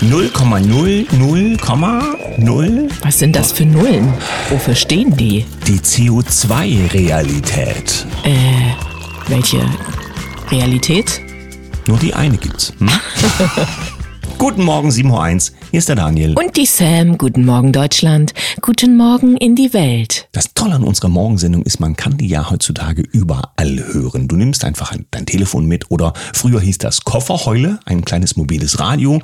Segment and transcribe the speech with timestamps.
[0.00, 2.90] 0,00,0.
[3.02, 4.12] Was sind das für Nullen?
[4.48, 5.46] Wofür stehen die?
[5.66, 8.06] Die CO2-Realität.
[8.24, 8.74] Äh,
[9.28, 9.60] welche
[10.50, 11.20] Realität?
[11.86, 12.72] Nur die eine gibt's.
[12.78, 12.88] Hm?
[14.38, 15.56] Guten Morgen, 7.01 Uhr.
[15.72, 16.34] Hier ist der Daniel.
[16.38, 17.18] Und die Sam.
[17.18, 18.34] Guten Morgen, Deutschland.
[18.60, 20.28] Guten Morgen in die Welt.
[20.30, 24.28] Das Tolle an unserer Morgensendung ist, man kann die ja heutzutage überall hören.
[24.28, 29.20] Du nimmst einfach dein Telefon mit oder früher hieß das Kofferheule, ein kleines mobiles Radio.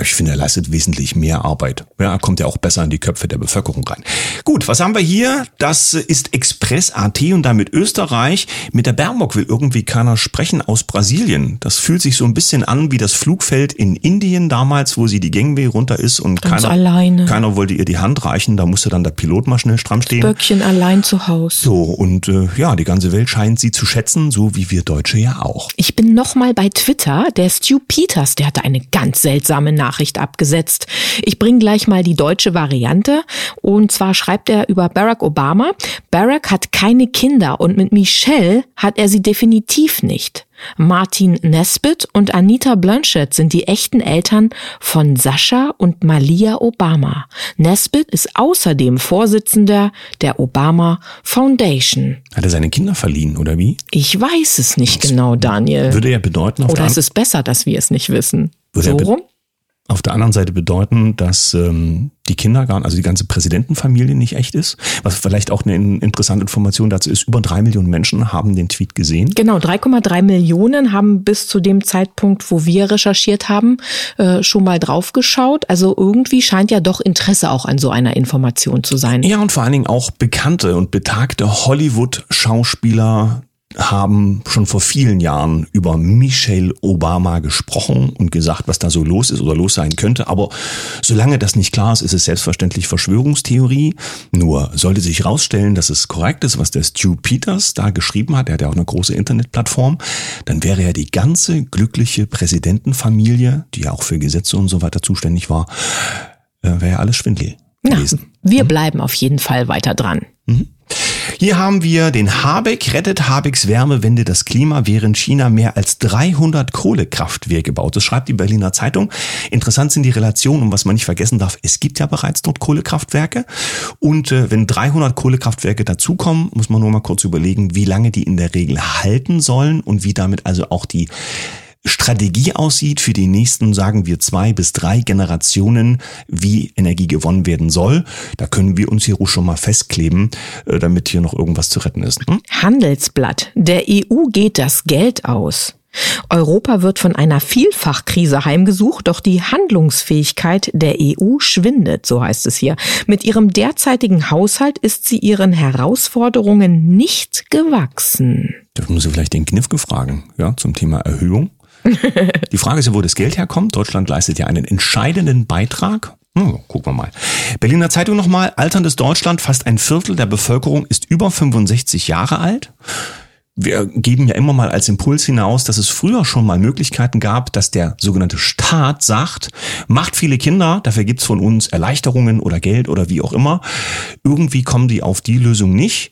[0.00, 1.84] Ich finde, er leistet wesentlich mehr Arbeit.
[1.98, 4.02] Ja, er kommt ja auch besser in die Köpfe der Bevölkerung rein.
[4.44, 5.46] Gut, was haben wir hier?
[5.58, 8.46] Das ist Express.at und damit Österreich.
[8.72, 11.58] Mit der Bernburg will irgendwie keiner sprechen aus Brasilien.
[11.60, 15.20] Das fühlt sich so ein bisschen an wie das Flugfeld in Indien damals, wo sie
[15.20, 17.26] die Gangway runter ist und keiner, alleine.
[17.26, 18.56] keiner wollte ihr die Hand reichen.
[18.56, 20.20] Da musste dann der Pilot mal schnell stramm stehen.
[20.20, 21.56] Böckchen allein zu Hause.
[21.56, 25.18] So, und äh, ja, die ganze Welt scheint sie zu schätzen, so wie wir Deutsche
[25.18, 25.70] ja auch.
[25.76, 27.28] Ich bin nochmal bei Twitter.
[27.36, 30.88] Der Stu Peters, der hatte eine ganz seltsame Nachricht abgesetzt.
[31.22, 33.22] Ich bringe gleich mal die deutsche Variante.
[33.62, 35.70] Und zwar schreibt er über Barack Obama.
[36.10, 40.46] Barack hat keine Kinder und mit Michelle hat er sie definitiv nicht.
[40.76, 44.50] Martin Nesbitt und Anita Blanchett sind die echten Eltern
[44.80, 47.26] von Sascha und Malia Obama.
[47.56, 52.18] Nesbitt ist außerdem Vorsitzender der Obama Foundation.
[52.34, 53.76] Hat er seine Kinder verliehen, oder wie?
[53.90, 55.92] Ich weiß es nicht das genau, Daniel.
[55.92, 58.50] Würde ja bedeuten, oder ist es besser, dass wir es nicht wissen?
[58.72, 59.22] Würde so rum?
[60.04, 64.54] Der anderen Seite bedeuten, dass ähm, die Kinder gar, also die ganze Präsidentenfamilie nicht echt
[64.54, 64.76] ist.
[65.02, 68.94] Was vielleicht auch eine interessante Information dazu ist, über drei Millionen Menschen haben den Tweet
[68.94, 69.30] gesehen.
[69.34, 73.78] Genau, 3,3 Millionen haben bis zu dem Zeitpunkt, wo wir recherchiert haben,
[74.16, 75.68] äh, schon mal draufgeschaut.
[75.68, 79.22] Also irgendwie scheint ja doch Interesse auch an so einer Information zu sein.
[79.22, 83.42] Ja, und vor allen Dingen auch bekannte und betagte Hollywood-Schauspieler,
[83.76, 89.30] haben schon vor vielen Jahren über Michelle Obama gesprochen und gesagt, was da so los
[89.30, 90.28] ist oder los sein könnte.
[90.28, 90.48] Aber
[91.02, 93.96] solange das nicht klar ist, ist es selbstverständlich Verschwörungstheorie.
[94.30, 98.48] Nur sollte sich herausstellen, dass es korrekt ist, was der Stu Peters da geschrieben hat,
[98.48, 99.98] er hat ja auch eine große Internetplattform,
[100.44, 105.02] dann wäre ja die ganze glückliche Präsidentenfamilie, die ja auch für Gesetze und so weiter
[105.02, 105.66] zuständig war,
[106.62, 108.32] äh, wäre ja alles Schwindel gewesen.
[108.44, 108.68] Ja, wir mhm.
[108.68, 110.22] bleiben auf jeden Fall weiter dran.
[110.46, 110.68] Mhm.
[111.38, 116.72] Hier haben wir den Habeck rettet Habecks Wärmewende das Klima, während China mehr als 300
[116.72, 117.96] Kohlekraftwerke baut.
[117.96, 119.10] Das schreibt die Berliner Zeitung.
[119.50, 122.60] Interessant sind die Relationen und was man nicht vergessen darf, es gibt ja bereits dort
[122.60, 123.46] Kohlekraftwerke
[123.98, 128.22] und äh, wenn 300 Kohlekraftwerke dazukommen, muss man nur mal kurz überlegen, wie lange die
[128.22, 131.08] in der Regel halten sollen und wie damit also auch die
[131.86, 135.98] Strategie aussieht für die nächsten, sagen wir, zwei bis drei Generationen,
[136.28, 138.04] wie Energie gewonnen werden soll.
[138.36, 140.30] Da können wir uns hier schon mal festkleben,
[140.66, 142.20] äh, damit hier noch irgendwas zu retten ist.
[142.28, 142.40] Hm?
[142.50, 143.52] Handelsblatt.
[143.54, 145.74] Der EU geht das Geld aus.
[146.28, 152.56] Europa wird von einer Vielfachkrise heimgesucht, doch die Handlungsfähigkeit der EU schwindet, so heißt es
[152.56, 152.76] hier.
[153.06, 158.54] Mit ihrem derzeitigen Haushalt ist sie ihren Herausforderungen nicht gewachsen.
[158.74, 161.50] Da muss Sie vielleicht den Kniff gefragen, ja, zum Thema Erhöhung.
[162.52, 163.76] Die Frage ist ja, wo das Geld herkommt.
[163.76, 166.14] Deutschland leistet ja einen entscheidenden Beitrag.
[166.36, 167.10] Hm, gucken wir mal.
[167.60, 168.52] Berliner Zeitung nochmal.
[168.56, 169.40] Alterndes Deutschland.
[169.40, 172.72] Fast ein Viertel der Bevölkerung ist über 65 Jahre alt
[173.56, 177.52] wir geben ja immer mal als Impuls hinaus, dass es früher schon mal Möglichkeiten gab,
[177.52, 179.50] dass der sogenannte Staat sagt,
[179.86, 183.60] macht viele Kinder, dafür gibt's von uns Erleichterungen oder Geld oder wie auch immer.
[184.24, 186.10] Irgendwie kommen die auf die Lösung nicht,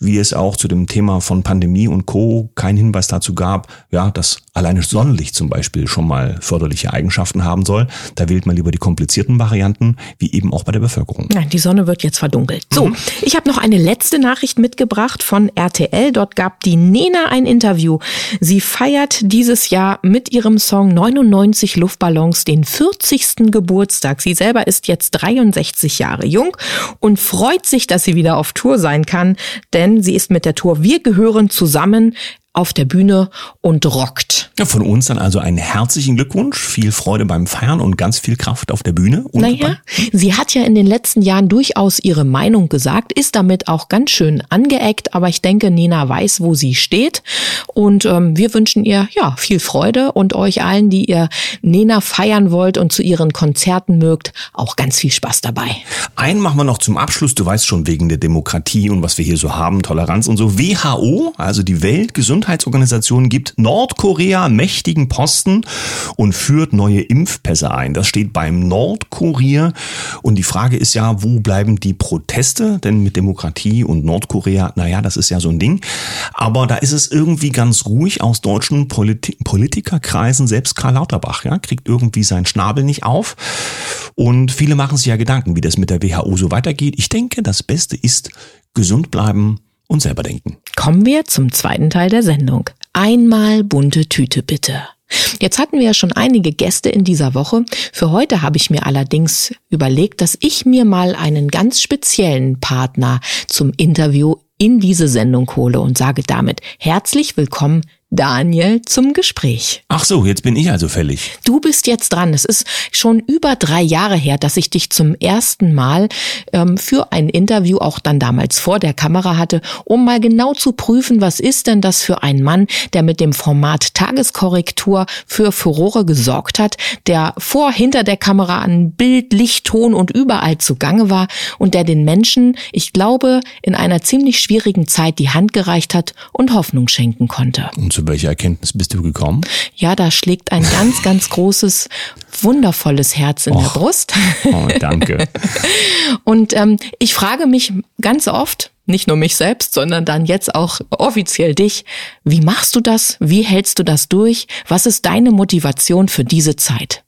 [0.00, 2.50] wie es auch zu dem Thema von Pandemie und Co.
[2.54, 7.64] kein Hinweis dazu gab, ja, dass alleine Sonnenlicht zum Beispiel schon mal förderliche Eigenschaften haben
[7.64, 7.86] soll.
[8.16, 11.28] Da wählt man lieber die komplizierten Varianten, wie eben auch bei der Bevölkerung.
[11.32, 12.66] Nein, die Sonne wird jetzt verdunkelt.
[12.70, 12.96] So, mhm.
[13.22, 16.12] ich habe noch eine letzte Nachricht mitgebracht von RTL.
[16.12, 17.98] Dort gab die Nena ein Interview.
[18.40, 23.50] Sie feiert dieses Jahr mit ihrem Song 99 Luftballons den 40.
[23.50, 24.20] Geburtstag.
[24.20, 26.56] Sie selber ist jetzt 63 Jahre jung
[27.00, 29.36] und freut sich, dass sie wieder auf Tour sein kann,
[29.72, 32.16] denn sie ist mit der Tour Wir gehören zusammen
[32.52, 33.30] auf der Bühne
[33.60, 34.50] und rockt.
[34.58, 38.36] Ja, von uns dann also einen herzlichen Glückwunsch, viel Freude beim Feiern und ganz viel
[38.36, 39.24] Kraft auf der Bühne.
[39.32, 39.78] Und naja,
[40.12, 44.10] sie hat ja in den letzten Jahren durchaus ihre Meinung gesagt, ist damit auch ganz
[44.10, 47.22] schön angeeckt, aber ich denke, Nina weiß, wo sie steht
[47.72, 51.30] und ähm, wir wünschen ihr ja viel Freude und euch allen, die ihr
[51.62, 55.70] Nena feiern wollt und zu ihren Konzerten mögt, auch ganz viel Spaß dabei.
[56.16, 59.24] Einen machen wir noch zum Abschluss, du weißt schon wegen der Demokratie und was wir
[59.24, 60.58] hier so haben, Toleranz und so.
[60.58, 61.82] WHO, also die
[62.42, 65.62] Weltgesundheitsorganisation, gibt Nordkorea mächtigen Posten
[66.16, 67.94] und führt neue Impfpässe ein.
[67.94, 69.72] Das steht beim Nordkurier.
[70.22, 72.78] Und die Frage ist ja, wo bleiben die Proteste?
[72.78, 75.80] Denn mit Demokratie und Nordkorea, naja, das ist ja so ein Ding.
[76.32, 80.46] Aber da ist es irgendwie ganz ruhig aus deutschen Polit Politikerkreisen.
[80.46, 83.36] Selbst Karl Lauterbach, ja, kriegt irgendwie seinen Schnabel nicht auf.
[84.14, 86.94] Und viele machen sich ja Gedanken, wie das mit der WHO so weitergeht.
[86.98, 88.30] Ich denke, das Beste ist
[88.74, 89.60] gesund bleiben
[89.92, 90.56] und selber denken.
[90.74, 92.70] Kommen wir zum zweiten Teil der Sendung.
[92.94, 94.82] Einmal bunte Tüte bitte.
[95.40, 97.64] Jetzt hatten wir ja schon einige Gäste in dieser Woche.
[97.92, 103.20] Für heute habe ich mir allerdings überlegt, dass ich mir mal einen ganz speziellen Partner
[103.46, 107.82] zum Interview in diese Sendung hole und sage damit herzlich willkommen
[108.14, 109.84] Daniel zum Gespräch.
[109.88, 111.38] Ach so, jetzt bin ich also fällig.
[111.44, 112.34] Du bist jetzt dran.
[112.34, 116.10] Es ist schon über drei Jahre her, dass ich dich zum ersten Mal
[116.52, 120.72] ähm, für ein Interview auch dann damals vor der Kamera hatte, um mal genau zu
[120.72, 126.04] prüfen, was ist denn das für ein Mann, der mit dem Format Tageskorrektur für Furore
[126.04, 126.76] gesorgt hat,
[127.06, 131.28] der vor, hinter der Kamera an Bild, Licht, Ton und überall zugange war
[131.58, 136.12] und der den Menschen, ich glaube, in einer ziemlich schwierigen Zeit die Hand gereicht hat
[136.32, 137.70] und Hoffnung schenken konnte.
[137.76, 139.42] Und zu welcher Erkenntnis bist du gekommen?
[139.76, 141.88] Ja, da schlägt ein ganz, ganz großes,
[142.40, 143.62] wundervolles Herz in Och.
[143.62, 144.14] der Brust.
[144.44, 145.28] Oh, danke.
[146.24, 150.80] Und ähm, ich frage mich ganz oft, nicht nur mich selbst, sondern dann jetzt auch
[150.90, 151.84] offiziell dich,
[152.24, 153.16] wie machst du das?
[153.20, 154.48] Wie hältst du das durch?
[154.66, 157.04] Was ist deine Motivation für diese Zeit?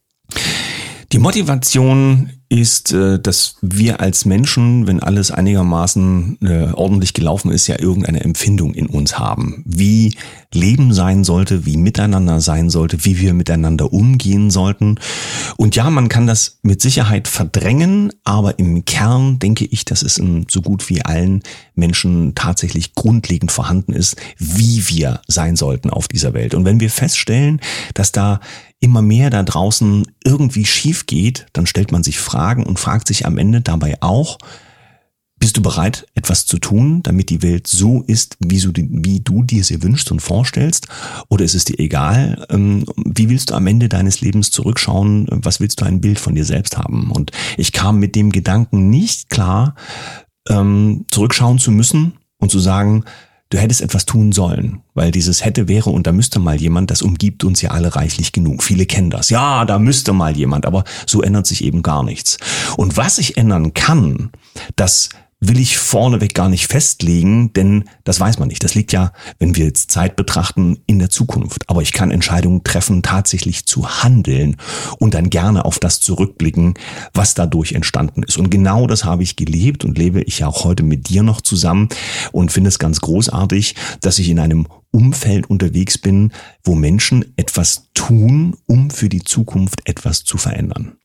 [1.11, 7.67] Die Motivation ist, äh, dass wir als Menschen, wenn alles einigermaßen äh, ordentlich gelaufen ist,
[7.67, 9.63] ja irgendeine Empfindung in uns haben.
[9.65, 10.15] Wie
[10.53, 14.99] Leben sein sollte, wie miteinander sein sollte, wie wir miteinander umgehen sollten.
[15.57, 20.17] Und ja, man kann das mit Sicherheit verdrängen, aber im Kern denke ich, dass es
[20.17, 21.43] in so gut wie allen
[21.75, 26.53] Menschen tatsächlich grundlegend vorhanden ist, wie wir sein sollten auf dieser Welt.
[26.53, 27.59] Und wenn wir feststellen,
[27.93, 28.39] dass da
[28.79, 33.25] immer mehr da draußen irgendwie schief geht, dann stellt man sich Fragen und fragt sich
[33.25, 34.37] am Ende dabei auch,
[35.39, 39.43] bist du bereit, etwas zu tun, damit die Welt so ist, wie, so wie du
[39.43, 40.89] dir sie wünschst und vorstellst?
[41.29, 42.45] Oder ist es dir egal?
[42.49, 45.27] Ähm, wie willst du am Ende deines Lebens zurückschauen?
[45.29, 47.09] Was willst du ein Bild von dir selbst haben?
[47.09, 49.75] Und ich kam mit dem Gedanken nicht klar,
[50.49, 53.05] ähm, zurückschauen zu müssen und zu sagen,
[53.49, 57.01] du hättest etwas tun sollen, weil dieses hätte, wäre und da müsste mal jemand, das
[57.01, 58.63] umgibt uns ja alle reichlich genug.
[58.63, 59.29] Viele kennen das.
[59.29, 62.37] Ja, da müsste mal jemand, aber so ändert sich eben gar nichts.
[62.77, 64.31] Und was sich ändern kann,
[64.75, 65.09] das
[65.39, 68.63] will ich vorneweg gar nicht festlegen, denn das weiß man nicht.
[68.63, 71.69] Das liegt ja, wenn wir jetzt Zeit betrachten, in der Zukunft.
[71.69, 74.57] Aber ich kann Entscheidungen treffen, tatsächlich zu handeln
[74.97, 76.75] und dann gerne auf das zurückblicken,
[77.13, 78.37] was dadurch entstanden ist.
[78.37, 81.41] Und genau das habe ich gelebt und lebe ich ja auch heute mit dir noch
[81.41, 81.89] zusammen
[82.31, 86.31] und finde es ganz großartig, dass ich in einem Umfeld unterwegs bin,
[86.63, 90.95] wo Menschen etwas tun, um für die Zukunft etwas zu verändern.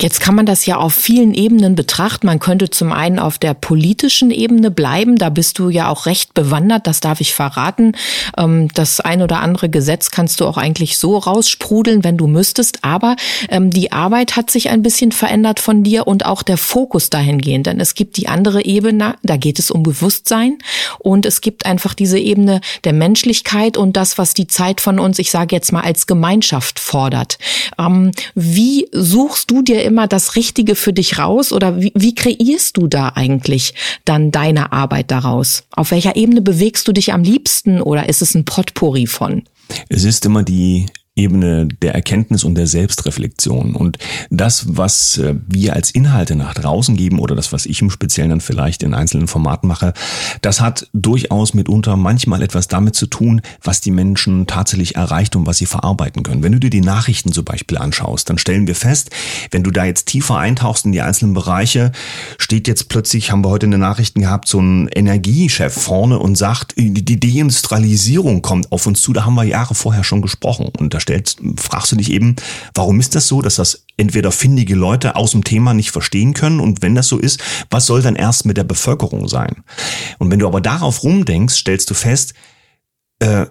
[0.00, 2.28] Jetzt kann man das ja auf vielen Ebenen betrachten.
[2.28, 5.16] Man könnte zum einen auf der politischen Ebene bleiben.
[5.16, 7.96] Da bist du ja auch recht bewandert, das darf ich verraten.
[8.36, 12.84] Ähm, das ein oder andere Gesetz kannst du auch eigentlich so raussprudeln, wenn du müsstest.
[12.84, 13.16] Aber
[13.48, 17.66] ähm, die Arbeit hat sich ein bisschen verändert von dir und auch der Fokus dahingehend.
[17.66, 20.58] Denn es gibt die andere Ebene, da geht es um Bewusstsein.
[21.00, 25.18] Und es gibt einfach diese Ebene der Menschlichkeit und das, was die Zeit von uns,
[25.18, 27.38] ich sage jetzt mal, als Gemeinschaft fordert.
[27.80, 32.76] Ähm, wie suchst du dir immer das Richtige für dich raus oder wie, wie kreierst
[32.76, 35.64] du da eigentlich dann deine Arbeit daraus?
[35.72, 39.42] Auf welcher Ebene bewegst du dich am liebsten oder ist es ein Potpourri von?
[39.88, 40.86] Es ist immer die
[41.18, 43.74] Ebene der Erkenntnis und der Selbstreflexion.
[43.74, 43.98] Und
[44.30, 48.30] das, was äh, wir als Inhalte nach draußen geben oder das, was ich im Speziellen
[48.30, 49.92] dann vielleicht in einzelnen Formaten mache,
[50.42, 55.46] das hat durchaus mitunter manchmal etwas damit zu tun, was die Menschen tatsächlich erreicht und
[55.46, 56.42] was sie verarbeiten können.
[56.42, 59.10] Wenn du dir die Nachrichten zum Beispiel anschaust, dann stellen wir fest,
[59.50, 61.92] wenn du da jetzt tiefer eintauchst in die einzelnen Bereiche,
[62.38, 66.36] steht jetzt plötzlich, haben wir heute in den Nachrichten gehabt, so ein Energiechef vorne und
[66.36, 70.70] sagt, die Deindustrialisierung kommt auf uns zu, da haben wir Jahre vorher schon gesprochen.
[70.78, 72.36] Und da stellst, fragst du dich eben,
[72.74, 76.60] warum ist das so, dass das entweder findige Leute aus dem Thema nicht verstehen können
[76.60, 79.64] und wenn das so ist, was soll dann erst mit der Bevölkerung sein?
[80.18, 82.34] Und wenn du aber darauf rumdenkst, stellst du fest,
[83.20, 83.46] äh,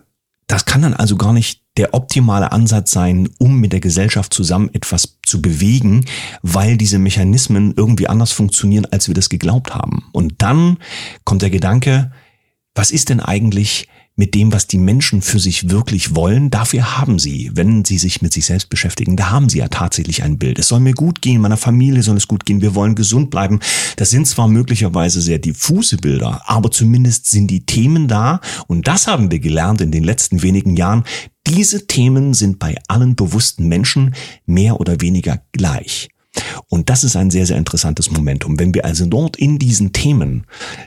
[0.45, 4.69] das kann dann also gar nicht der optimale Ansatz sein, um mit der Gesellschaft zusammen
[4.73, 6.05] etwas zu bewegen,
[6.41, 10.05] weil diese Mechanismen irgendwie anders funktionieren, als wir das geglaubt haben.
[10.13, 10.77] Und dann
[11.25, 12.11] kommt der Gedanke,
[12.73, 17.19] was ist denn eigentlich mit dem, was die Menschen für sich wirklich wollen, dafür haben
[17.19, 20.57] sie, wenn sie sich mit sich selbst beschäftigen, da haben sie ja tatsächlich ein Bild.
[20.57, 23.59] Es soll mir gut gehen, meiner Familie soll es gut gehen, wir wollen gesund bleiben.
[23.95, 29.05] Das sind zwar möglicherweise sehr diffuse Bilder, aber zumindest sind die Themen da und das
[29.07, 31.03] haben wir gelernt in den letzten wenigen Jahren.
[31.45, 34.15] Diese Themen sind bei allen bewussten Menschen
[34.47, 36.09] mehr oder weniger gleich.
[36.69, 38.59] Und das ist ein sehr, sehr interessantes Momentum.
[38.59, 40.45] Wenn wir also dort in diesen Themen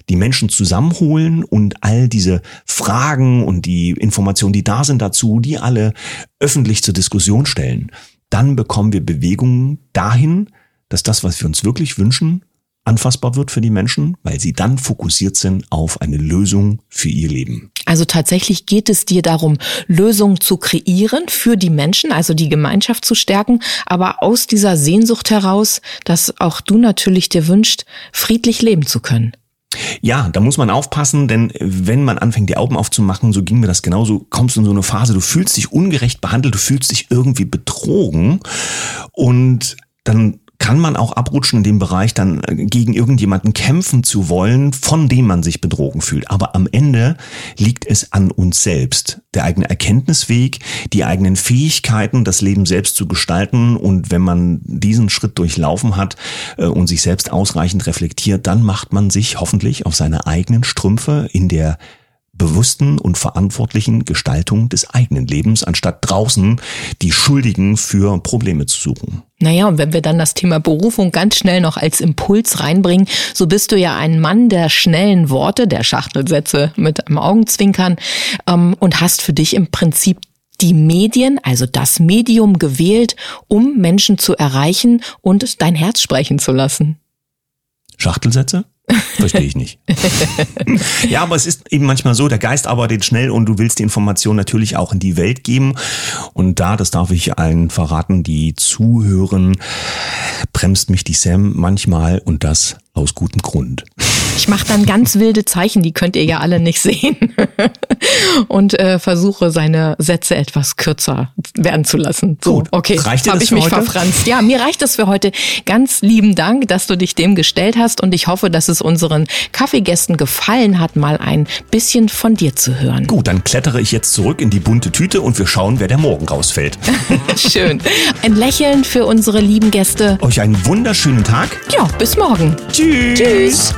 [0.09, 5.59] die Menschen zusammenholen und all diese Fragen und die Informationen, die da sind dazu, die
[5.59, 5.93] alle
[6.39, 7.91] öffentlich zur Diskussion stellen,
[8.31, 10.49] dann bekommen wir Bewegungen dahin,
[10.89, 12.45] dass das, was wir uns wirklich wünschen,
[12.85, 17.29] anfassbar wird für die Menschen, weil sie dann fokussiert sind auf eine Lösung für ihr
[17.29, 17.71] Leben.
[17.91, 23.05] Also tatsächlich geht es dir darum, Lösungen zu kreieren für die Menschen, also die Gemeinschaft
[23.05, 28.87] zu stärken, aber aus dieser Sehnsucht heraus, dass auch du natürlich dir wünscht, friedlich leben
[28.87, 29.33] zu können.
[30.03, 33.67] Ja, da muss man aufpassen, denn wenn man anfängt, die Augen aufzumachen, so ging mir
[33.67, 36.93] das genauso, kommst du in so eine Phase, du fühlst dich ungerecht behandelt, du fühlst
[36.93, 38.39] dich irgendwie betrogen
[39.11, 44.29] und dann kann man auch abrutschen in dem Bereich, dann äh, gegen irgendjemanden kämpfen zu
[44.29, 46.31] wollen, von dem man sich betrogen fühlt.
[46.31, 47.17] Aber am Ende
[47.59, 49.23] liegt es an uns selbst.
[49.35, 50.61] Der eigene Erkenntnisweg,
[50.93, 53.77] die eigenen Fähigkeiten, das Leben selbst zu gestalten.
[53.77, 56.17] Und wenn man diesen Schritt durchlaufen hat
[56.59, 61.29] äh, und sich selbst ausreichend reflektiert, dann macht man sich hoffentlich auf seine eigenen Strümpfe
[61.33, 61.79] in der
[62.41, 66.59] bewussten und verantwortlichen Gestaltung des eigenen Lebens, anstatt draußen
[67.03, 69.23] die Schuldigen für Probleme zu suchen.
[69.41, 73.47] Naja, und wenn wir dann das Thema Berufung ganz schnell noch als Impuls reinbringen, so
[73.47, 77.97] bist du ja ein Mann der schnellen Worte, der Schachtelsätze mit einem Augenzwinkern
[78.47, 80.19] ähm, und hast für dich im Prinzip
[80.63, 83.17] die Medien, also das Medium gewählt,
[83.49, 86.99] um Menschen zu erreichen und dein Herz sprechen zu lassen.
[87.99, 88.65] Schachtelsätze?
[89.17, 89.79] Verstehe ich nicht.
[91.09, 93.83] ja, aber es ist eben manchmal so, der Geist arbeitet schnell und du willst die
[93.83, 95.75] Information natürlich auch in die Welt geben.
[96.33, 99.57] Und da, das darf ich allen verraten, die zuhören,
[100.53, 103.85] bremst mich die Sam manchmal und das aus gutem Grund.
[104.51, 107.17] Mache dann ganz wilde Zeichen, die könnt ihr ja alle nicht sehen.
[108.49, 112.37] und äh, versuche seine Sätze etwas kürzer werden zu lassen.
[112.43, 112.69] So, Gut.
[112.73, 113.77] okay, habe ich mich heute?
[113.77, 114.27] verfranst.
[114.27, 115.31] Ja, mir reicht das für heute.
[115.67, 119.29] Ganz lieben Dank, dass du dich dem gestellt hast und ich hoffe, dass es unseren
[119.53, 123.07] Kaffeegästen gefallen hat, mal ein bisschen von dir zu hören.
[123.07, 125.99] Gut, dann klettere ich jetzt zurück in die bunte Tüte und wir schauen, wer der
[125.99, 126.77] morgen rausfällt.
[127.37, 127.81] Schön.
[128.23, 130.19] Ein Lächeln für unsere lieben Gäste.
[130.23, 131.51] Euch einen wunderschönen Tag.
[131.73, 132.57] Ja, bis morgen.
[132.73, 133.17] Tschüss.
[133.17, 133.75] Tschüss.